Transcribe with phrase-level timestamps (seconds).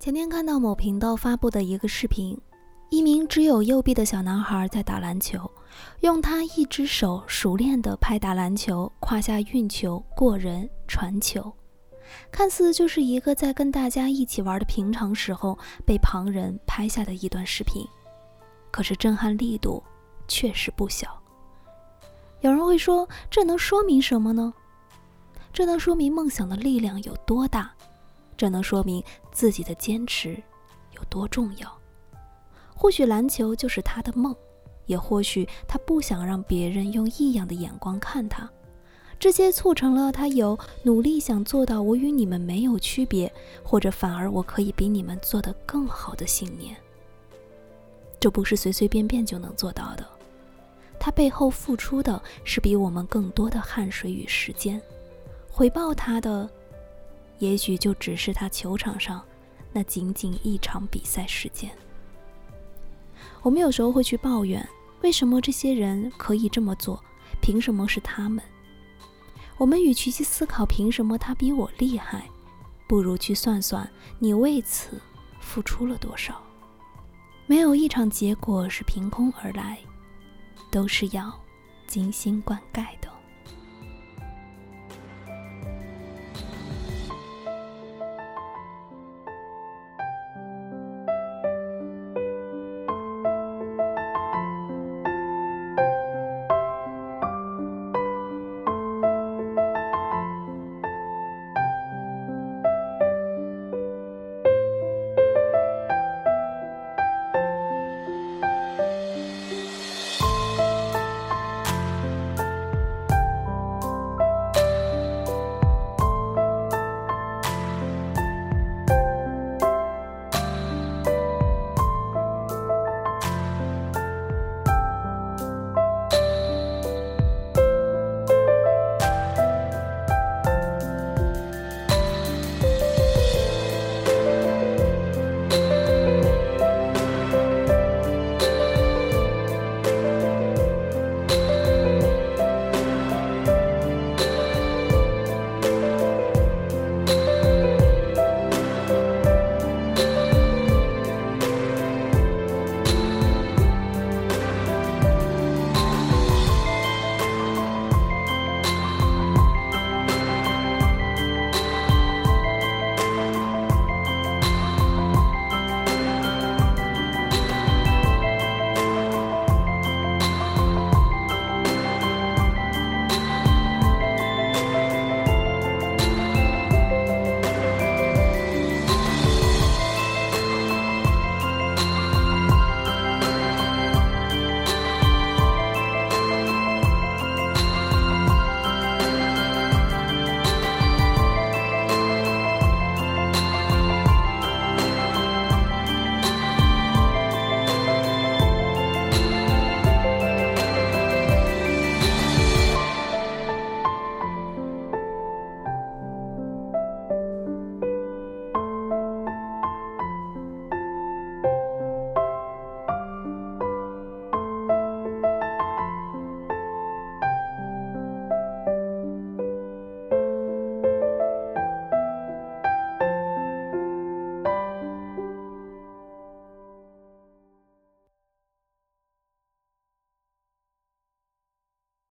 [0.00, 2.34] 前天看到某频道发布的一个视频，
[2.88, 5.38] 一名只有右臂的小男孩在打篮球，
[6.00, 11.52] 用他一只手熟练地拍打篮球，胯下运球、过人、传球，
[12.32, 17.86] 看似就是一个在跟大家一起玩的平常时候被旁人拍下的一段视频，
[18.70, 19.84] 可是震撼力度
[20.26, 21.14] 确实不小。
[22.40, 24.50] 有人会说，这能说明什么呢？
[25.52, 27.70] 这能说明梦想的力量有多大。
[28.40, 30.42] 这能说明自己的坚持
[30.96, 31.70] 有多重要。
[32.74, 34.34] 或许篮球就是他的梦，
[34.86, 38.50] 也或许他不想让别人用异样的眼光看他。
[39.18, 43.30] 这些促成了他有努力想做到我与你们没有区别，
[43.62, 46.74] 或者反而我可以比你们做得更好的信念。
[48.18, 50.06] 这不是随随便便就能做到的。
[50.98, 54.80] 他背后付出的是比我们更多的汗水与时间，
[55.50, 56.48] 回报他的。
[57.40, 59.20] 也许就只是他球场上
[59.72, 61.70] 那仅仅一场比赛时间。
[63.42, 64.66] 我们有时候会去抱怨，
[65.02, 67.02] 为什么这些人可以这么做？
[67.40, 68.44] 凭什么是他们？
[69.56, 72.28] 我们与其去思考凭什么他比我厉害，
[72.86, 75.00] 不如去算算你为此
[75.40, 76.42] 付出了多少。
[77.46, 79.78] 没有一场结果是凭空而来，
[80.70, 81.32] 都是要
[81.86, 83.08] 精心灌溉的。